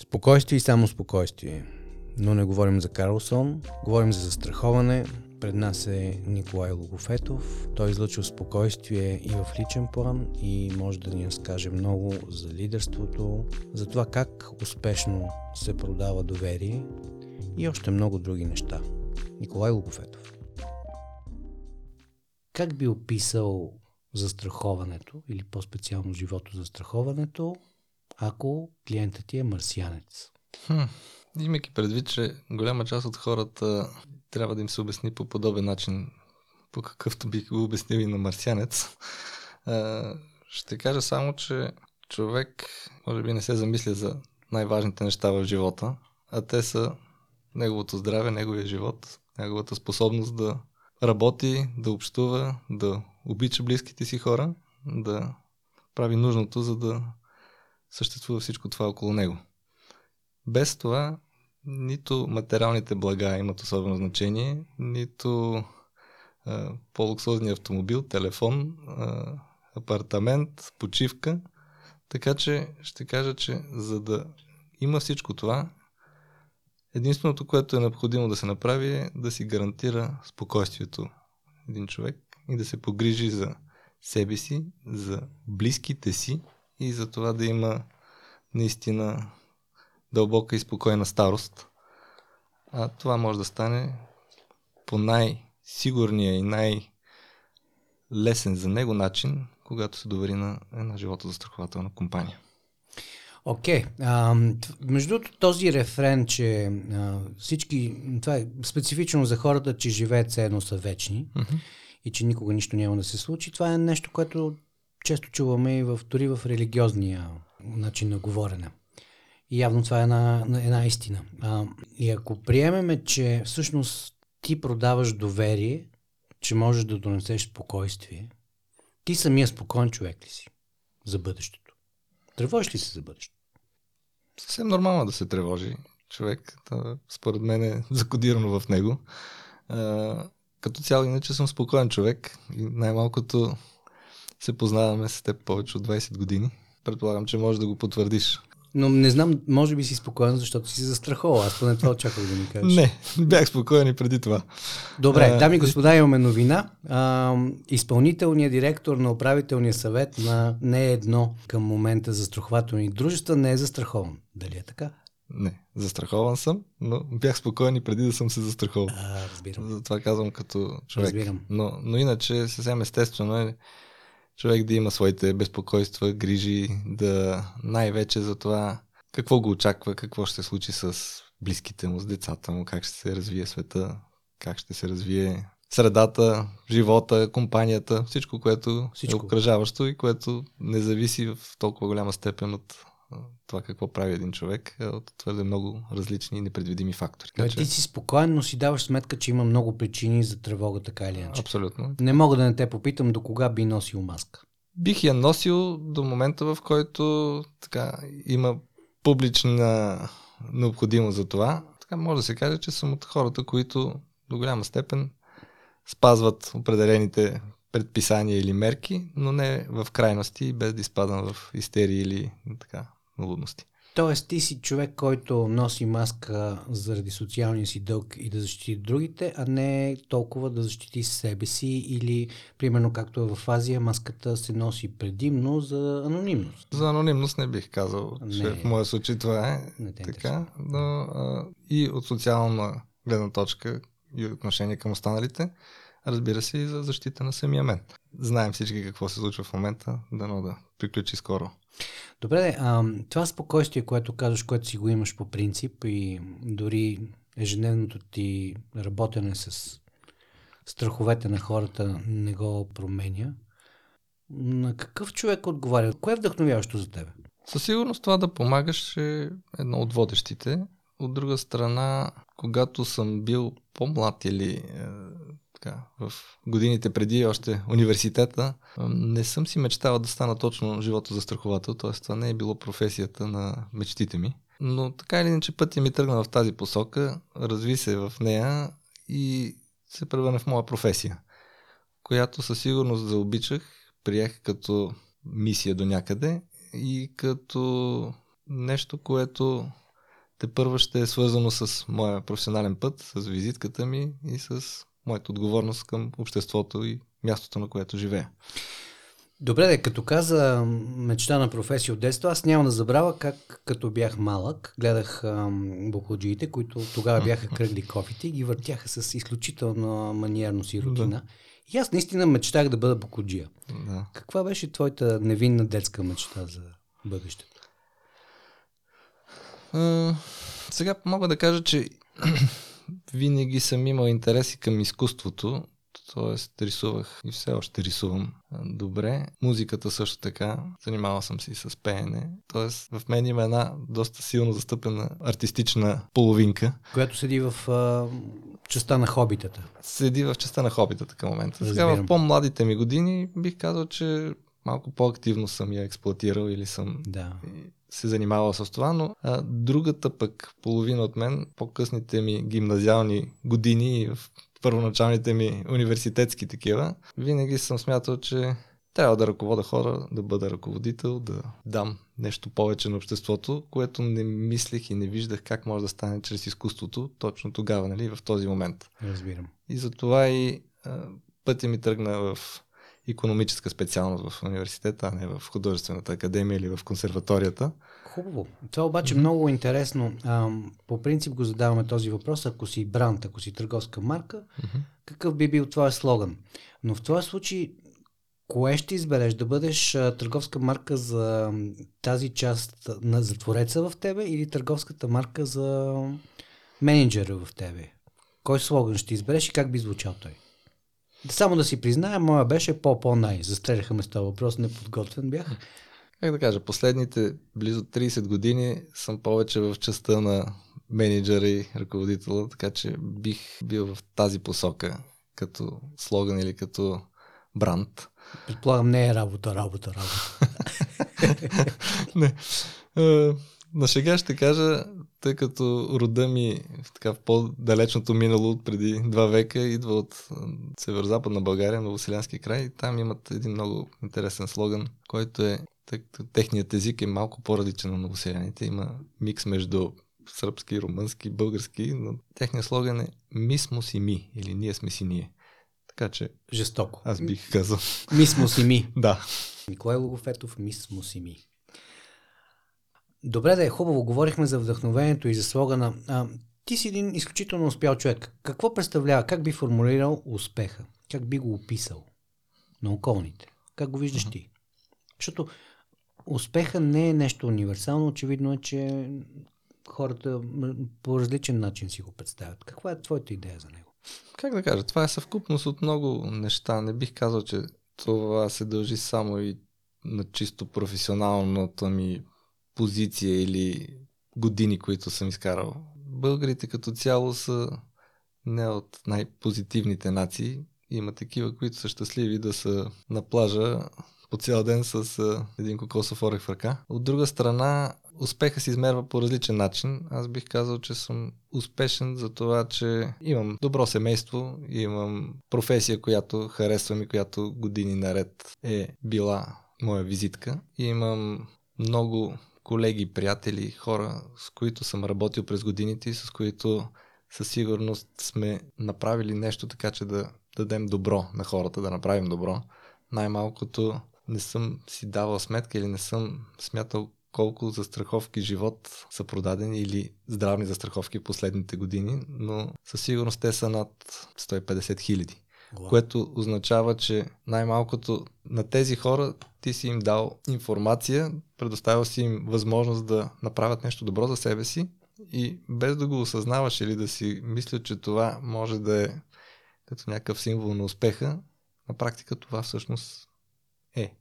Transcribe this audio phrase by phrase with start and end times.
[0.00, 1.64] Спокойствие и само спокойствие.
[2.18, 5.04] Но не говорим за Карлсон, говорим за застраховане.
[5.40, 7.68] Пред нас е Николай Логофетов.
[7.76, 13.44] Той излъчва спокойствие и в личен план и може да ни разкаже много за лидерството,
[13.74, 16.84] за това как успешно се продава доверие
[17.56, 18.80] и още много други неща.
[19.40, 20.32] Николай Логофетов.
[22.52, 23.72] Как би описал
[24.14, 27.56] застраховането или по-специално живото застраховането
[28.18, 30.30] ако клиентът ти е марсианец?
[30.66, 30.82] Хм.
[31.40, 33.90] Имайки предвид, че голяма част от хората
[34.30, 36.10] трябва да им се обясни по подобен начин,
[36.72, 38.96] по какъвто бих го обяснил и на марсианец,
[40.48, 41.70] ще кажа само, че
[42.08, 42.66] човек
[43.06, 44.16] може би не се замисля за
[44.52, 45.96] най-важните неща в живота,
[46.32, 46.96] а те са
[47.54, 50.58] неговото здраве, неговия живот, неговата способност да
[51.02, 54.54] работи, да общува, да обича близките си хора,
[54.86, 55.34] да
[55.94, 57.02] прави нужното, за да
[57.90, 59.38] съществува всичко това около него.
[60.46, 61.18] Без това
[61.64, 65.64] нито материалните блага имат особено значение, нито
[66.44, 69.34] а, по-луксозния автомобил, телефон, а,
[69.76, 71.40] апартамент, почивка.
[72.08, 74.24] Така че ще кажа, че за да
[74.80, 75.70] има всичко това,
[76.94, 81.06] единственото, което е необходимо да се направи е да си гарантира спокойствието
[81.68, 82.16] един човек
[82.48, 83.54] и да се погрижи за
[84.02, 86.42] себе си, за близките си
[86.80, 87.82] и за това да има
[88.54, 89.30] наистина
[90.12, 91.66] дълбока и спокойна старост.
[92.72, 93.94] А това може да стане
[94.86, 96.86] по най-сигурния и най-лесен
[98.56, 102.38] за него начин, когато се довери на една животозастрахователна компания.
[103.44, 103.84] Окей.
[103.84, 104.88] Okay.
[104.88, 107.96] между другото, този рефрен, че а, всички.
[108.20, 111.60] Това е специфично за хората, че живеят все едно са вечни uh-huh.
[112.04, 113.52] и че никога нищо няма да се случи.
[113.52, 114.56] Това е нещо, което
[115.08, 118.70] често чуваме и в, дори в религиозния начин на говорене.
[119.50, 121.24] И явно това е една, една истина.
[121.40, 121.64] А,
[121.96, 125.86] и ако приемеме, че всъщност ти продаваш доверие,
[126.40, 128.28] че можеш да донесеш спокойствие,
[129.04, 130.48] ти самия спокоен човек ли си
[131.04, 131.74] за бъдещето?
[132.36, 133.38] Тревожиш ли се за бъдещето?
[134.40, 135.76] Съвсем нормално да се тревожи
[136.08, 136.56] човек.
[136.64, 138.98] Това, според мен е закодирано в него.
[139.68, 140.28] А,
[140.60, 143.56] като цяло иначе съм спокоен човек и най-малкото
[144.40, 146.50] се познаваме с теб повече от 20 години.
[146.84, 148.40] Предполагам, че можеш да го потвърдиш.
[148.74, 151.42] Но не знам, може би си спокоен, защото си застраховал.
[151.42, 152.76] Аз поне това очаквах да ми кажеш.
[152.76, 154.42] Не, бях спокоен и преди това.
[154.98, 156.70] Добре, дами и господа, имаме новина.
[156.88, 157.34] А,
[157.68, 163.56] изпълнителният директор на управителния съвет на не е едно към момента застрахователни дружества не е
[163.56, 164.16] застрахован.
[164.36, 164.90] Дали е така?
[165.34, 168.88] Не, застрахован съм, но бях спокоен и преди да съм се застраховал.
[168.96, 169.68] А, разбирам.
[169.68, 171.06] Затова казвам като човек.
[171.06, 171.40] Разбирам.
[171.50, 173.56] Но, но иначе съвсем естествено е
[174.38, 178.80] човек да има своите безпокойства, грижи, да най-вече за това
[179.12, 180.94] какво го очаква, какво ще се случи с
[181.40, 183.96] близките му, с децата му, как ще се развие света,
[184.38, 189.16] как ще се развие средата, живота, компанията, всичко, което е всичко.
[189.16, 192.84] е окръжаващо и което не зависи в толкова голяма степен от
[193.46, 197.30] това какво прави един човек е от твърде много различни и непредвидими фактори.
[197.36, 201.08] Бе, ти си спокоен, но си даваш сметка, че има много причини за тревога, така
[201.08, 201.40] или иначе.
[201.40, 201.94] Абсолютно.
[202.00, 204.42] Не мога да не те попитам до кога би носил маска.
[204.76, 208.56] Бих я носил до момента, в който така, има
[209.02, 209.98] публична
[210.52, 211.64] необходимост за това.
[211.80, 213.94] Така може да се каже, че съм от хората, които
[214.30, 215.10] до голяма степен
[215.86, 217.40] спазват определените
[217.72, 222.86] предписания или мерки, но не в крайности, без да изпадам в истерии или така
[223.18, 223.64] лудности.
[223.94, 229.34] Тоест, ти си човек, който носи маска заради социалния си дълг и да защити другите,
[229.36, 234.52] а не толкова да защити себе си или, примерно, както е в Азия, маската се
[234.52, 236.68] носи предимно за анонимност.
[236.72, 241.00] За анонимност не бих казал, не, че в моя случай това е не така, но
[241.00, 243.80] а, и от социална гледна точка
[244.16, 245.50] и отношение към останалите,
[246.06, 247.80] разбира се и за защита на самия мен.
[248.18, 251.50] Знаем всички какво се случва в момента, дано да приключи скоро.
[252.20, 257.00] Добре, а, това спокойствие, което казваш, което си го имаш по принцип и дори
[257.36, 259.78] ежедневното ти работене с
[260.66, 263.32] страховете на хората не го променя.
[264.30, 265.94] На какъв човек отговаря?
[265.94, 267.10] Кое е вдъхновяващо за тебе?
[267.46, 270.60] Със сигурност това да помагаш е едно от водещите.
[270.98, 274.62] От друга страна, когато съм бил по-млад или е,
[275.60, 276.12] така, в
[276.46, 278.54] годините преди още университета,
[278.88, 281.92] не съм си мечтал да стана точно живото застраховател, т.е.
[281.92, 284.36] това не е било професията на мечтите ми.
[284.60, 288.70] Но така или иначе пътя ми тръгна в тази посока, разви се в нея
[289.08, 289.56] и
[289.88, 291.20] се превърна в моя професия,
[292.02, 293.62] която със сигурност заобичах,
[294.04, 294.94] приех като
[295.24, 296.42] мисия до някъде
[296.74, 298.14] и като
[298.46, 299.70] нещо, което
[300.38, 305.32] те първо ще е свързано с моя професионален път, с визитката ми и с моята
[305.32, 308.30] отговорност към обществото и мястото, на което живея.
[309.40, 310.64] Добре, де, като каза
[310.96, 315.22] мечта на професия от детство, аз няма да забравя как като бях малък, гледах
[315.90, 321.08] буходжиите, които тогава бяха кръгли кофите и ги въртяха с изключителна маниерност и рутина.
[321.08, 321.22] Да.
[321.72, 323.48] И аз наистина мечтах да бъда букоджия.
[323.86, 324.06] Да.
[324.12, 326.62] Каква беше твоята невинна детска мечта за
[327.04, 327.60] бъдещето?
[329.72, 330.14] А,
[330.70, 331.88] сега мога да кажа, че
[333.14, 335.64] винаги съм имал интереси към изкуството,
[336.14, 336.64] т.е.
[336.64, 338.32] рисувах и все още рисувам
[338.64, 339.26] добре.
[339.42, 340.58] Музиката също така.
[340.84, 342.30] Занимавал съм се и с пеене.
[342.52, 342.98] Т.е.
[342.98, 346.72] в мен има една доста силно застъпена артистична половинка.
[346.94, 348.06] Която седи в а,
[348.68, 349.64] частта на хобитата.
[349.82, 351.66] Седи в частта на хобитата към момента.
[351.66, 354.34] Сега в по-младите ми години бих казал, че
[354.64, 357.32] малко по-активно съм я експлуатирал или съм да.
[357.90, 364.08] Се занимавал с това, но а, другата пък половина от мен, по-късните ми гимназиални години
[364.14, 364.18] в
[364.62, 368.56] първоначалните ми университетски такива, винаги съм смятал, че
[368.94, 374.24] трябва да ръковода хора, да бъда ръководител, да дам нещо повече на обществото, което не
[374.24, 378.48] мислех и не виждах как може да стане чрез изкуството точно тогава, нали, в този
[378.48, 378.90] момент.
[379.02, 379.46] Разбирам.
[379.68, 381.02] И затова и а,
[381.44, 382.38] пътя ми тръгна в
[383.08, 387.70] економическа специалност в университета, а не в художествената академия или в консерваторията.
[388.04, 388.46] Хубаво.
[388.70, 389.18] Това обаче mm-hmm.
[389.18, 390.12] много интересно.
[390.24, 390.48] А,
[390.86, 394.80] по принцип го задаваме този въпрос, ако си бранд, ако си търговска марка, mm-hmm.
[395.04, 396.36] какъв би бил твоя слоган?
[396.84, 397.72] Но в този случай,
[398.48, 399.34] кое ще избереш?
[399.34, 401.52] Да бъдеш а, търговска марка за
[402.02, 405.96] тази част на затвореца в тебе или търговската марка за
[406.82, 407.92] менеджера в тебе?
[408.44, 410.36] Кой слоган ще избереш и как би звучал той?
[411.30, 413.42] Само да си призная, моя беше по-по-най.
[413.42, 415.46] Застреляха ме с този въпрос, неподготвен бях.
[416.20, 420.46] Как да кажа, последните близо 30 години съм повече в частта на
[420.90, 424.98] менеджера и ръководителя, така че бих бил в тази посока,
[425.34, 427.00] като слоган или като
[427.56, 428.08] бранд.
[428.46, 430.38] Предполагам, не е работа, работа, работа.
[432.14, 432.34] не.
[433.78, 434.84] На шега ще кажа,
[435.20, 436.60] тъй като рода ми
[436.94, 440.28] така, в по-далечното минало от преди два века идва от
[440.80, 442.68] северо-западна България, Новоселянски край.
[442.76, 447.90] Там имат един много интересен слоган, който е тъй като техният език е малко по-различен
[447.90, 448.64] на новоселяните.
[448.64, 448.90] Има
[449.20, 449.90] микс между
[450.30, 455.30] сръбски, румънски, български, но техният слоган е «Ми си ми» или «Ние сме си ние».
[455.88, 456.28] Така че...
[456.52, 457.02] Жестоко.
[457.04, 457.78] Аз бих казал.
[458.12, 458.92] Ми си ми.
[458.96, 459.26] да.
[459.68, 461.36] Николай Логофетов, ми си ми.
[463.24, 465.94] Добре да е хубаво, говорихме за вдъхновението и за слогана.
[466.08, 466.26] А,
[466.64, 468.32] ти си един изключително успял човек.
[468.42, 470.84] Какво представлява, как би формулирал успеха?
[471.10, 472.04] Как би го описал
[472.82, 473.46] на околните?
[473.76, 474.50] Как го виждаш ти?
[475.20, 475.48] Защото
[476.26, 478.06] успеха не е нещо универсално.
[478.06, 479.10] Очевидно е, че
[479.88, 480.40] хората
[481.02, 482.64] по различен начин си го представят.
[482.64, 483.94] Каква е твоята идея за него?
[484.36, 486.80] Как да кажа, това е съвкупност от много неща.
[486.80, 487.62] Не бих казал, че
[487.96, 489.58] това се дължи само и
[490.04, 492.22] на чисто професионалната ми
[492.78, 493.88] позиция или
[494.36, 495.74] години, които съм изкарал.
[495.96, 497.70] Българите като цяло са
[498.46, 500.60] не от най-позитивните нации.
[500.90, 503.78] Има такива, които са щастливи да са на плажа
[504.30, 505.20] по цял ден с
[505.58, 506.84] един кокосов орех в ръка.
[506.88, 510.00] От друга страна, успеха се измерва по различен начин.
[510.10, 516.48] Аз бих казал, че съм успешен за това, че имам добро семейство, имам професия, която
[516.48, 520.60] харесвам и която години наред е била моя визитка.
[520.78, 522.34] Имам много
[522.68, 526.88] колеги, приятели, хора, с които съм работил през годините и с които
[527.30, 532.62] със сигурност сме направили нещо така, че да дадем добро на хората, да направим добро.
[533.12, 539.80] Най-малкото не съм си давал сметка или не съм смятал колко застраховки живот са продадени
[539.80, 543.90] или здравни застраховки последните години, но със сигурност те са над
[544.38, 545.42] 150 хиляди.
[545.74, 545.88] Wow.
[545.88, 552.44] Което означава, че най-малкото на тези хора ти си им дал информация, предоставил си им
[552.46, 554.88] възможност да направят нещо добро за себе си
[555.32, 559.08] и без да го осъзнаваш или да си мисля, че това може да е
[559.86, 561.38] като някакъв символ на успеха,
[561.88, 563.28] на практика това всъщност
[563.96, 564.14] е.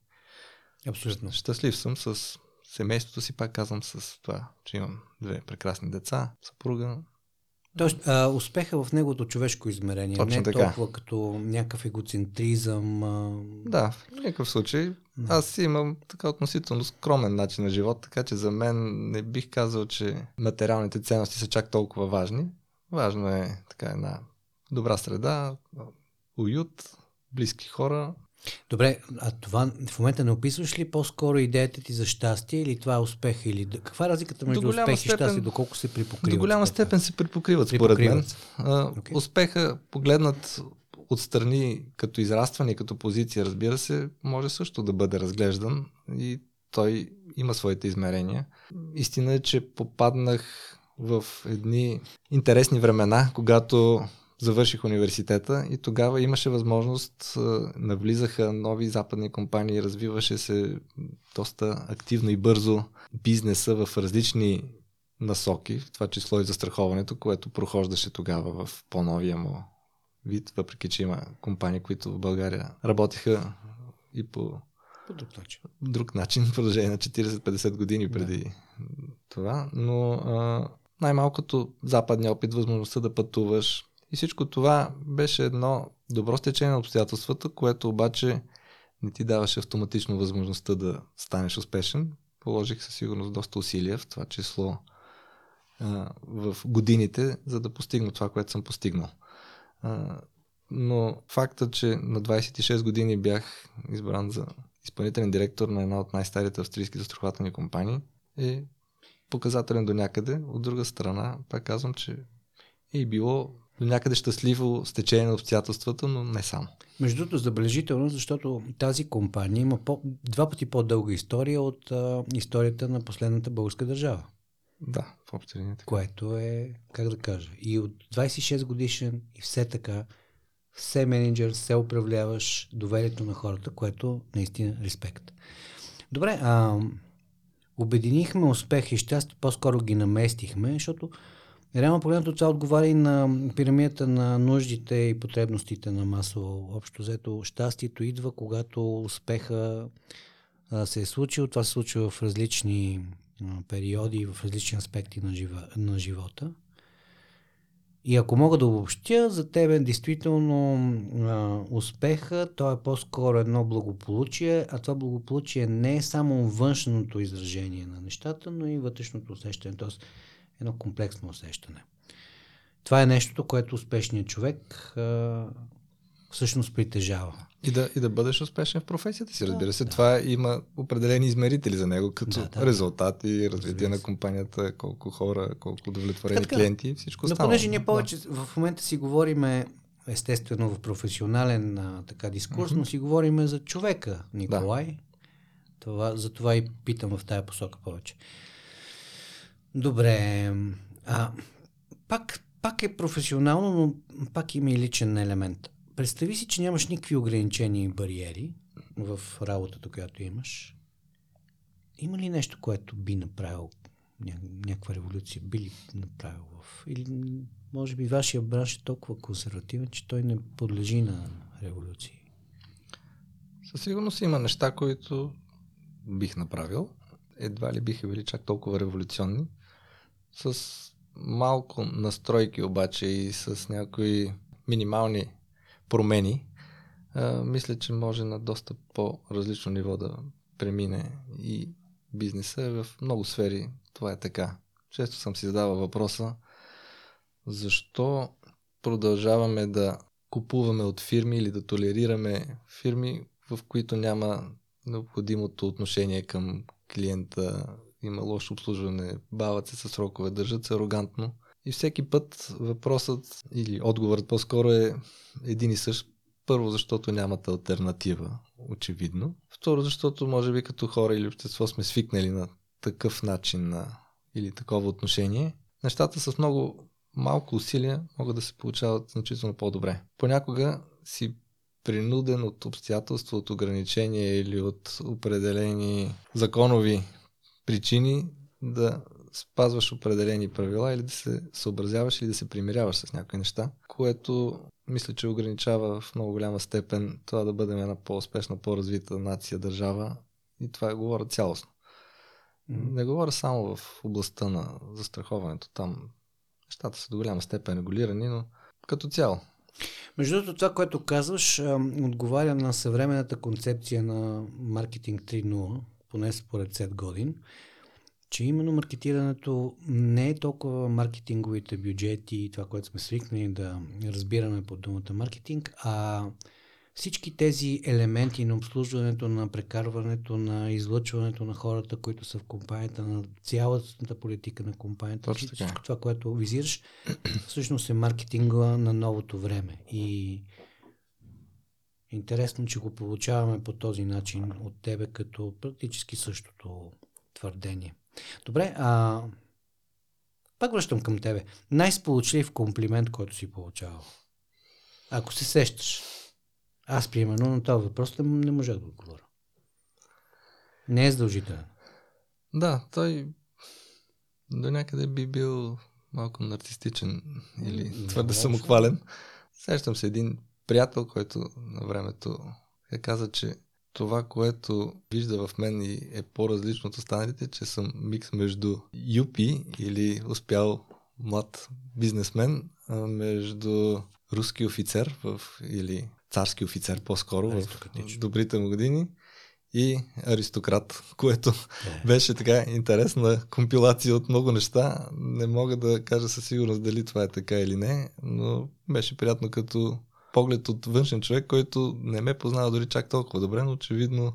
[0.87, 1.31] Абсолютно.
[1.31, 6.97] Щастлив съм с семейството си, пак казвам с това, че имам две прекрасни деца, съпруга.
[7.77, 10.63] Тоест, а, успеха в неговото човешко измерение, Точно не така.
[10.63, 13.03] толкова като някакъв егоцентризъм.
[13.03, 13.41] А...
[13.69, 14.93] Да, в никакъв случай.
[15.17, 15.33] Да.
[15.35, 19.85] Аз имам така относително скромен начин на живот, така че за мен не бих казал,
[19.85, 22.45] че материалните ценности са чак толкова важни.
[22.91, 24.19] Важно е така една
[24.71, 25.55] добра среда,
[26.37, 26.97] уют,
[27.31, 28.13] близки хора
[28.69, 32.95] Добре, а това в момента не описваш ли по-скоро идеята ти за щастие или това
[32.95, 33.45] е успех?
[33.45, 33.69] Или...
[33.69, 36.29] Каква е разликата между успех степен, и щастие, доколко се припокриват?
[36.29, 38.23] До голяма степен се припокриват, според мен.
[38.59, 39.15] Okay.
[39.15, 40.61] Успеха, погледнат
[41.09, 45.85] отстрани като израстване като позиция, разбира се, може също да бъде разглеждан
[46.17, 46.41] и
[46.71, 48.45] той има своите измерения.
[48.95, 52.01] Истина е, че попаднах в едни
[52.31, 54.01] интересни времена, когато
[54.41, 57.37] завърших университета и тогава имаше възможност,
[57.75, 60.79] навлизаха нови западни компании, развиваше се
[61.35, 62.83] доста активно и бързо
[63.23, 64.63] бизнеса в различни
[65.21, 69.63] насоки, в това число и застраховането, което прохождаше тогава в по-новия му
[70.25, 73.53] вид, въпреки че има компании, които в България работиха
[74.13, 74.61] и по,
[75.07, 75.61] по друг начин.
[75.81, 78.51] Друг начин, в продължение на 40-50 години преди да.
[79.29, 80.67] това, но а,
[81.01, 87.49] най-малкото западния опит, възможността да пътуваш, и всичко това беше едно добро стечение на обстоятелствата,
[87.49, 88.41] което обаче
[89.03, 92.11] не ти даваше автоматично възможността да станеш успешен.
[92.39, 94.77] Положих със сигурност доста усилия, в това число
[95.79, 99.09] а, в годините, за да постигна това, което съм постигнал.
[99.81, 100.21] А,
[100.71, 104.45] но факта, че на 26 години бях избран за
[104.83, 107.99] изпълнителен директор на една от най-старите австрийски застрахователни компании
[108.37, 108.63] е
[109.29, 110.41] показателен до някъде.
[110.47, 112.17] От друга страна, пак казвам, че
[112.93, 116.67] е било до някъде щастливо стечение на обстоятелствата, но не само.
[116.99, 122.87] Между другото, забележително, защото тази компания има по, два пъти по-дълга история от а, историята
[122.87, 124.23] на последната българска държава.
[124.81, 125.75] Да, в общи линии.
[125.85, 130.05] Което е, как да кажа, и от 26 годишен и все така,
[130.73, 135.33] все менеджер, все управляваш доверието на хората, което наистина респект.
[136.11, 136.79] Добре, а,
[137.77, 141.09] обединихме успех и щастие, по-скоро ги наместихме, защото
[141.75, 147.41] Реално погледнато това отговаря и на пирамидата на нуждите и потребностите на масово общо взето.
[147.43, 149.87] Щастието идва, когато успеха
[150.71, 151.47] а, се е случил.
[151.47, 152.99] Това се случва в различни
[153.43, 156.51] а, периоди, в различни аспекти на, жива, на живота.
[158.05, 160.75] И ако мога да обобщя, за тебе действително
[161.21, 167.85] а, успеха, то е по-скоро едно благополучие, а това благополучие не е само външното изражение
[167.85, 169.75] на нещата, но и вътрешното усещане.
[169.75, 170.05] Тоест,
[170.61, 171.83] едно комплексно усещане.
[172.83, 175.45] Това е нещото, което успешният човек а,
[176.31, 177.33] всъщност притежава.
[177.63, 179.83] И да, и да бъдеш успешен в професията си, разбира се.
[179.83, 179.89] Да.
[179.89, 185.49] Това има определени измерители за него, като да, да, резултати, развитие на компанията, колко хора,
[185.59, 187.47] колко удовлетворени така, клиенти, всичко но става.
[187.47, 188.33] Но понеже ние повече да.
[188.33, 189.65] в момента си говориме
[190.07, 192.75] естествено в професионален а, така дискурс, mm-hmm.
[192.75, 194.85] но си говориме за човека, Николай.
[194.85, 194.93] Да.
[195.79, 198.15] Това, за това и питам в тая посока повече.
[199.77, 200.53] Добре.
[201.05, 201.31] А,
[202.07, 205.69] пак, пак е професионално, но пак има и личен елемент.
[205.95, 208.53] Представи си, че нямаш никакви ограничения и бариери
[208.97, 210.75] в работата, която имаш.
[211.97, 213.69] Има ли нещо, което би направил
[214.23, 216.83] ня- някаква революция, би ли направил в...
[216.87, 217.05] Или
[217.73, 221.29] може би вашия бранш е толкова консервативен, че той не подлежи на
[221.63, 222.31] революции?
[223.71, 225.33] Със сигурност има неща, които
[226.07, 226.89] бих направил.
[227.39, 229.47] Едва ли биха били чак толкова революционни.
[230.43, 230.53] С
[231.15, 234.33] малко настройки обаче и с някои
[234.67, 235.33] минимални
[235.89, 236.45] промени,
[237.13, 240.17] а, мисля, че може на доста по-различно ниво да
[240.57, 241.69] премине и
[242.13, 242.83] бизнеса.
[242.83, 244.57] В много сфери това е така.
[244.89, 246.35] Често съм си задавал въпроса,
[247.47, 248.29] защо
[248.81, 249.97] продължаваме да
[250.29, 254.51] купуваме от фирми или да толерираме фирми, в които няма
[254.85, 256.63] необходимото отношение към
[256.93, 261.33] клиента, има лошо обслужване, бават се с срокове, държат се арогантно.
[261.65, 264.95] И всеки път въпросът или отговорът по-скоро е
[265.45, 266.07] един и същ.
[266.45, 268.39] Първо, защото нямат альтернатива,
[268.69, 269.35] очевидно.
[269.49, 272.47] Второ, защото може би като хора или общество сме свикнали на
[272.81, 273.97] такъв начин на,
[274.35, 275.55] или такова отношение.
[275.83, 280.01] Нещата с много малко усилия могат да се получават значително по-добре.
[280.17, 281.35] Понякога си
[281.83, 287.03] принуден от обстоятелства, от ограничения или от определени законови
[287.67, 288.25] причини
[288.61, 289.01] да
[289.33, 294.59] спазваш определени правила или да се съобразяваш или да се примиряваш с някои неща, което
[294.87, 300.17] мисля, че ограничава в много голяма степен това да бъдем една по-успешна, по-развита нация, държава
[300.61, 301.71] и това говоря цялостно.
[302.71, 302.93] Mm-hmm.
[302.93, 305.69] Не говоря само в областта на застраховането.
[305.73, 306.09] Там
[306.69, 308.45] нещата са до голяма степен регулирани, но
[308.87, 309.39] като цяло.
[310.17, 311.59] Между другото, това, което казваш,
[312.03, 317.35] отговаря на съвременната концепция на маркетинг 3.0, поне според Сет Годин,
[318.29, 324.63] че именно маркетирането не е толкова маркетинговите бюджети и това, което сме свикнали да разбираме
[324.63, 326.25] под думата маркетинг, а
[326.97, 333.03] всички тези елементи на обслужването, на прекарването, на излъчването на хората, които са в компанията,
[333.03, 336.81] на цялата политика на компанията, Точно всичко това, което визираш,
[337.47, 339.77] всъщност е маркетинга на новото време.
[339.91, 340.41] И
[342.11, 346.91] интересно, че го получаваме по този начин от тебе, като практически същото
[347.33, 347.95] твърдение.
[348.45, 349.21] Добре, а
[350.59, 351.45] пак връщам към тебе.
[351.71, 354.03] Най-сполучлив комплимент, който си получавал.
[355.11, 356.01] Ако се сещаш.
[356.87, 359.23] Аз, примерно, на този въпрос не, не можа да отговоря.
[360.89, 361.65] Не е задължителен.
[362.53, 363.27] Да, той
[364.51, 365.77] до някъде би бил
[366.13, 367.21] малко нарцистичен
[367.65, 368.41] или твърде лошо.
[368.41, 369.01] самохвален.
[369.53, 370.37] Сещам се един
[370.67, 372.39] приятел, който на времето
[372.91, 373.55] е каза, че
[373.93, 379.63] това, което вижда в мен и е по-различно от останалите, че съм микс между юпи
[379.79, 380.85] или успял
[381.19, 384.01] млад бизнесмен, между
[384.33, 387.79] руски офицер в, или царски офицер по-скоро в
[388.19, 389.07] добрите му години
[389.73, 391.53] и аристократ, което Е.
[392.07, 395.09] беше така интересна компилация от много неща.
[395.17, 399.51] Не мога да кажа със сигурност дали това е така или не, но беше приятно
[399.51, 399.99] като
[400.37, 404.33] поглед от външен човек, който не ме познава дори чак толкова добре, но очевидно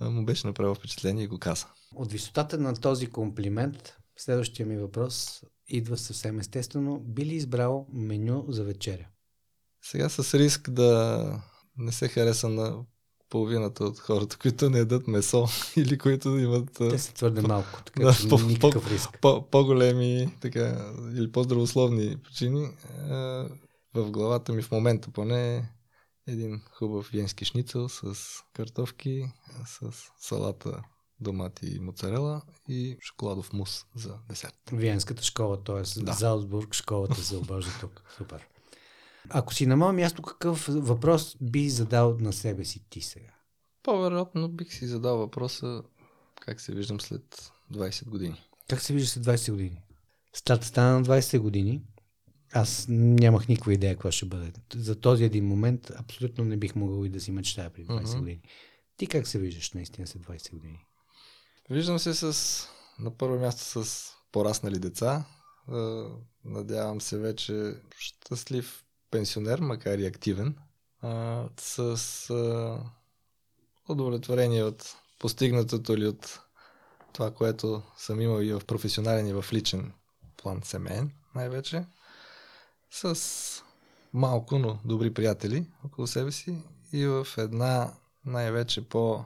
[0.00, 1.66] му беше направил впечатление и го каза.
[1.94, 6.98] От висотата на този комплимент, следващия ми въпрос идва съвсем естествено.
[6.98, 9.06] Би ли избрал меню за вечеря?
[9.84, 11.42] Сега с риск да
[11.76, 12.76] не се хареса на
[13.28, 15.46] половината от хората, които не ядат месо
[15.76, 19.18] или които имат Те са твърде малко, така Да, че по- никакъв риск.
[19.20, 22.68] по- по-големи така, или по-здравословни причини.
[23.94, 25.64] В главата ми в момента поне е
[26.26, 28.14] един хубав венски шницел с
[28.52, 29.24] картофки,
[29.66, 30.82] с салата,
[31.20, 34.70] домати и моцарела и шоколадов мус за десерт.
[34.72, 36.00] Виенската школа, т.е.
[36.00, 36.12] Да.
[36.12, 38.02] Залцбург, школата се обажда тук.
[38.16, 38.48] Супер.
[39.28, 43.34] Ако си на мое място, какъв въпрос би задал на себе си ти сега?
[43.82, 45.82] По-вероятно бих си задал въпроса
[46.40, 48.42] как се виждам след 20 години.
[48.68, 49.82] Как се вижда след 20 години?
[50.32, 51.82] Старт стана на 20 години.
[52.52, 54.52] Аз нямах никаква идея какво ще бъде.
[54.74, 58.18] За този един момент абсолютно не бих могъл и да си мечтая преди 20 Мгм.
[58.18, 58.40] години.
[58.96, 60.86] Ти как се виждаш наистина след 20 години?
[61.70, 65.24] Виждам се с, на първо място с пораснали деца.
[65.68, 65.72] Е,
[66.44, 70.56] Надявам се вече щастлив пенсионер, макар и активен.
[71.00, 71.80] А, с
[72.30, 72.78] а,
[73.88, 76.40] удовлетворение от постигнатото или от
[77.12, 79.92] това, което съм имал и в професионален и в личен
[80.36, 81.84] план семейен, най-вече.
[82.94, 83.62] С
[84.12, 87.92] малко, но добри приятели около себе си и в една
[88.24, 89.24] най-вече по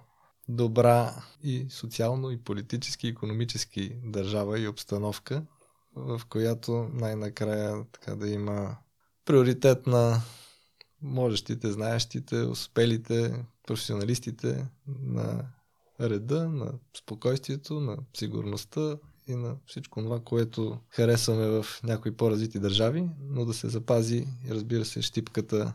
[0.48, 5.42] добра и социално, и политически, и економически държава и обстановка,
[5.94, 8.76] в която най-накрая така да има
[9.24, 10.22] приоритет на
[11.02, 15.44] можещите, знаещите, успелите, професионалистите на
[16.00, 23.08] реда, на спокойствието, на сигурността и на всичко това, което харесваме в някои по-развити държави,
[23.20, 25.74] но да се запази, разбира се, щипката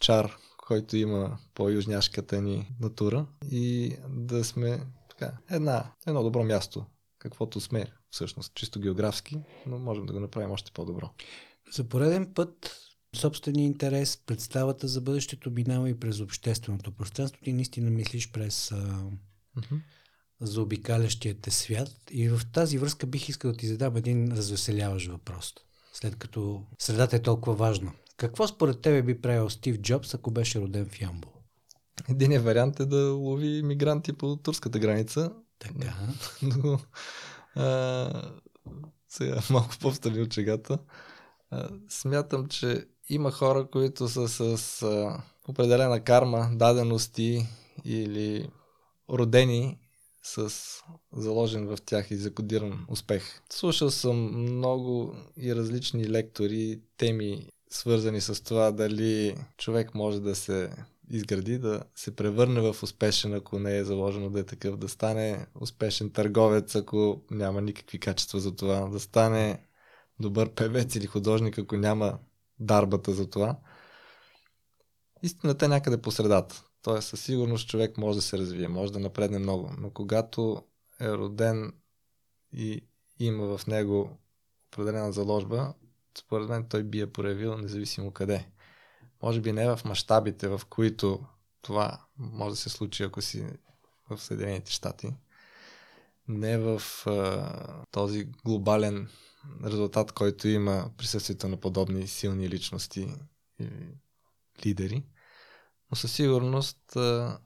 [0.00, 6.86] чар, който има по-южняшката ни натура и да сме така, една, едно добро място,
[7.18, 11.10] каквото сме всъщност, чисто географски, но можем да го направим още по-добро.
[11.72, 12.76] За пореден път
[13.16, 17.40] собствения интерес, представата за бъдещето минава и през общественото пространство.
[17.44, 19.10] Ти наистина мислиш през а,
[20.40, 21.90] заобикалящия те свят.
[22.10, 25.54] И в тази връзка бих искал да ти задам един развеселяващ въпрос.
[25.92, 27.92] След като средата е толкова важна.
[28.16, 31.32] Какво според тебе би правил Стив Джобс, ако беше роден в Ямбол?
[32.08, 35.94] Единият вариант е да лови мигранти по турската граница, Така.
[36.42, 36.78] но
[37.54, 38.32] а,
[39.08, 40.78] сега малко по-встрани от чегата.
[41.50, 47.46] А, смятам, че има хора, които са с а, определена карма, дадености
[47.84, 48.48] или
[49.10, 49.78] родени
[50.26, 50.52] с
[51.12, 53.40] заложен в тях и закодиран успех.
[53.52, 60.70] Слушал съм много и различни лектори, теми свързани с това дали човек може да се
[61.10, 65.46] изгради, да се превърне в успешен, ако не е заложено да е такъв, да стане
[65.60, 69.66] успешен търговец, ако няма никакви качества за това, да стане
[70.20, 72.18] добър певец или художник, ако няма
[72.58, 73.56] дарбата за това.
[75.22, 76.65] Истината е някъде по средата.
[76.86, 80.62] Тоест, със сигурност човек може да се развие, може да напредне много, но когато
[81.00, 81.72] е роден
[82.52, 82.84] и
[83.18, 84.18] има в него
[84.68, 85.74] определена заложба,
[86.18, 88.48] според мен той би я проявил независимо къде.
[89.22, 91.24] Може би не в мащабите, в които
[91.62, 93.46] това може да се случи, ако си
[94.10, 95.14] в Съединените щати.
[96.28, 99.08] Не в а, този глобален
[99.64, 103.08] резултат, който има присъствието на подобни силни личности
[103.60, 103.68] и
[104.66, 105.04] лидери.
[105.90, 107.38] Но със сигурност а,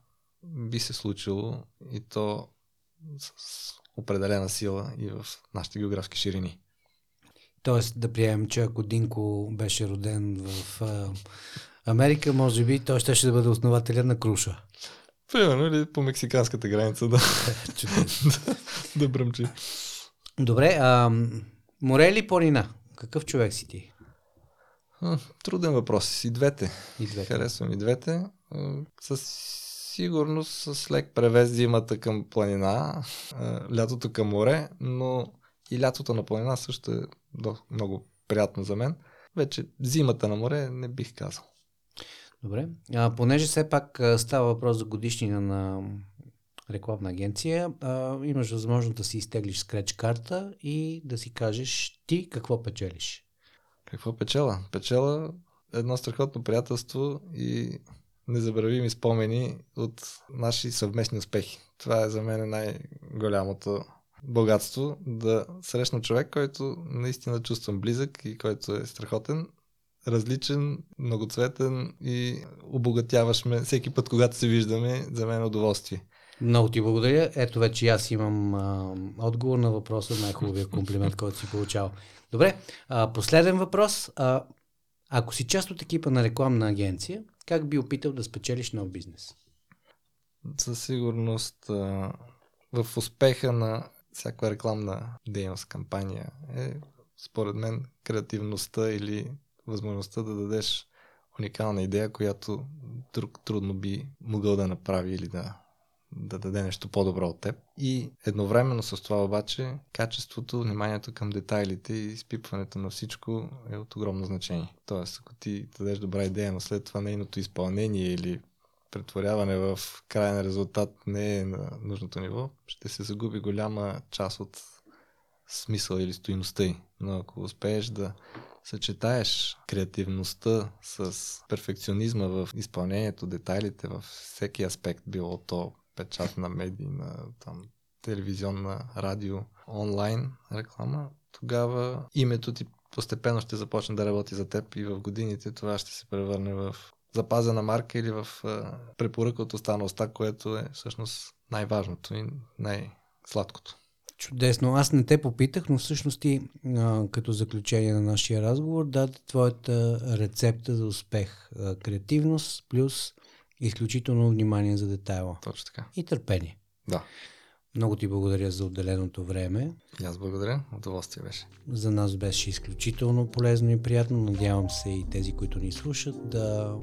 [0.42, 2.48] би се случило и то
[3.18, 3.32] с
[3.96, 6.58] определена сила и в нашите географски ширини.
[7.62, 11.08] Тоест да приемем, че ако Динко беше роден в а,
[11.86, 14.62] Америка, може би той ще, ще да бъде основателя на Круша.
[15.32, 17.16] Примерно или по мексиканската граница да,
[18.24, 18.56] да,
[18.96, 19.46] да бръмчи.
[20.38, 21.10] Добре, а,
[21.82, 22.68] море или планина?
[22.96, 23.92] Какъв човек си ти?
[25.44, 26.24] Труден въпрос.
[26.24, 26.70] И двете.
[27.00, 27.34] И двете.
[27.34, 28.24] Харесвам и двете.
[29.00, 29.20] Със
[29.94, 33.04] сигурност с лек превез зимата към планина,
[33.76, 35.32] лятото към море, но
[35.70, 37.00] и лятото на планина също е
[37.70, 38.94] много приятно за мен.
[39.36, 41.44] Вече зимата на море не бих казал.
[42.42, 42.68] Добре.
[42.94, 45.82] А, понеже все пак става въпрос за годишнина на
[46.70, 52.30] рекламна агенция, а, имаш възможност да си изтеглиш скреч карта и да си кажеш ти
[52.30, 53.29] какво печелиш.
[53.90, 54.58] Какво печела?
[54.72, 55.32] Печела
[55.74, 57.78] едно страхотно приятелство и
[58.28, 60.02] незабравими спомени от
[60.34, 61.58] наши съвместни успехи.
[61.78, 63.84] Това е за мен най-голямото
[64.22, 69.46] богатство да срещна човек, който наистина чувствам близък и който е страхотен,
[70.08, 76.04] различен, многоцветен и обогатяваш ме всеки път, когато се виждаме, за мен е удоволствие.
[76.40, 77.30] Много ти благодаря.
[77.34, 81.90] Ето вече аз имам а, отговор на въпроса, най-хубавия комплимент, който си получавал.
[82.32, 82.56] Добре,
[82.88, 84.10] а, последен въпрос.
[84.16, 84.44] А,
[85.10, 89.34] ако си част от екипа на рекламна агенция, как би опитал да спечелиш нов бизнес?
[90.58, 92.12] Със сигурност а,
[92.72, 96.74] в успеха на всяка рекламна дейност, кампания е
[97.24, 99.30] според мен креативността или
[99.66, 100.86] възможността да дадеш
[101.38, 102.66] уникална идея, която
[103.14, 105.54] друг трудно би могъл да направи или да,
[106.12, 107.56] да даде нещо по-добро от теб.
[107.78, 113.96] И едновременно с това обаче качеството, вниманието към детайлите и изпипването на всичко е от
[113.96, 114.74] огромно значение.
[114.86, 118.40] Тоест, ако ти дадеш добра идея, но след това нейното изпълнение или
[118.90, 124.62] претворяване в крайен резултат не е на нужното ниво, ще се загуби голяма част от
[125.48, 126.76] смисъл или стоиността й.
[127.00, 128.12] Но ако успееш да
[128.64, 131.14] съчетаеш креативността с
[131.48, 137.64] перфекционизма в изпълнението, детайлите във всеки аспект, било то печатна медийна, там,
[138.02, 144.84] телевизионна, радио, онлайн реклама, тогава името ти постепенно ще започне да работи за теб и
[144.84, 146.76] в годините това ще се превърне в
[147.14, 148.26] запазена марка или в
[148.96, 152.26] препоръка от останалостта, което е всъщност най-важното и
[152.58, 153.76] най-сладкото.
[154.16, 154.76] Чудесно.
[154.76, 160.00] Аз не те попитах, но всъщност ти а, като заключение на нашия разговор даде твоята
[160.18, 161.50] рецепта за успех.
[161.58, 163.12] А, креативност плюс
[163.60, 165.36] изключително внимание за детайла.
[165.42, 165.88] Точно така.
[165.96, 166.58] И търпение.
[166.88, 167.02] Да.
[167.76, 169.72] Много ти благодаря за отделеното време.
[170.02, 170.62] И аз благодаря.
[170.76, 171.46] Удоволствие беше.
[171.68, 174.18] За нас беше изключително полезно и приятно.
[174.18, 176.76] Надявам се и тези, които ни слушат, да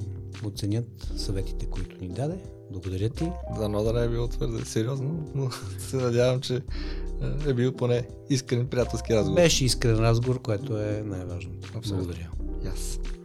[0.44, 2.42] оценят съветите, които ни даде.
[2.70, 3.30] Благодаря ти.
[3.58, 6.62] Дано да не е било твърде сериозно, но се надявам, че
[7.46, 9.40] е бил поне искрен приятелски разговор.
[9.40, 11.72] Беше искрен разговор, което е най-важното.
[11.88, 12.30] Благодаря.
[12.62, 13.17] Yes.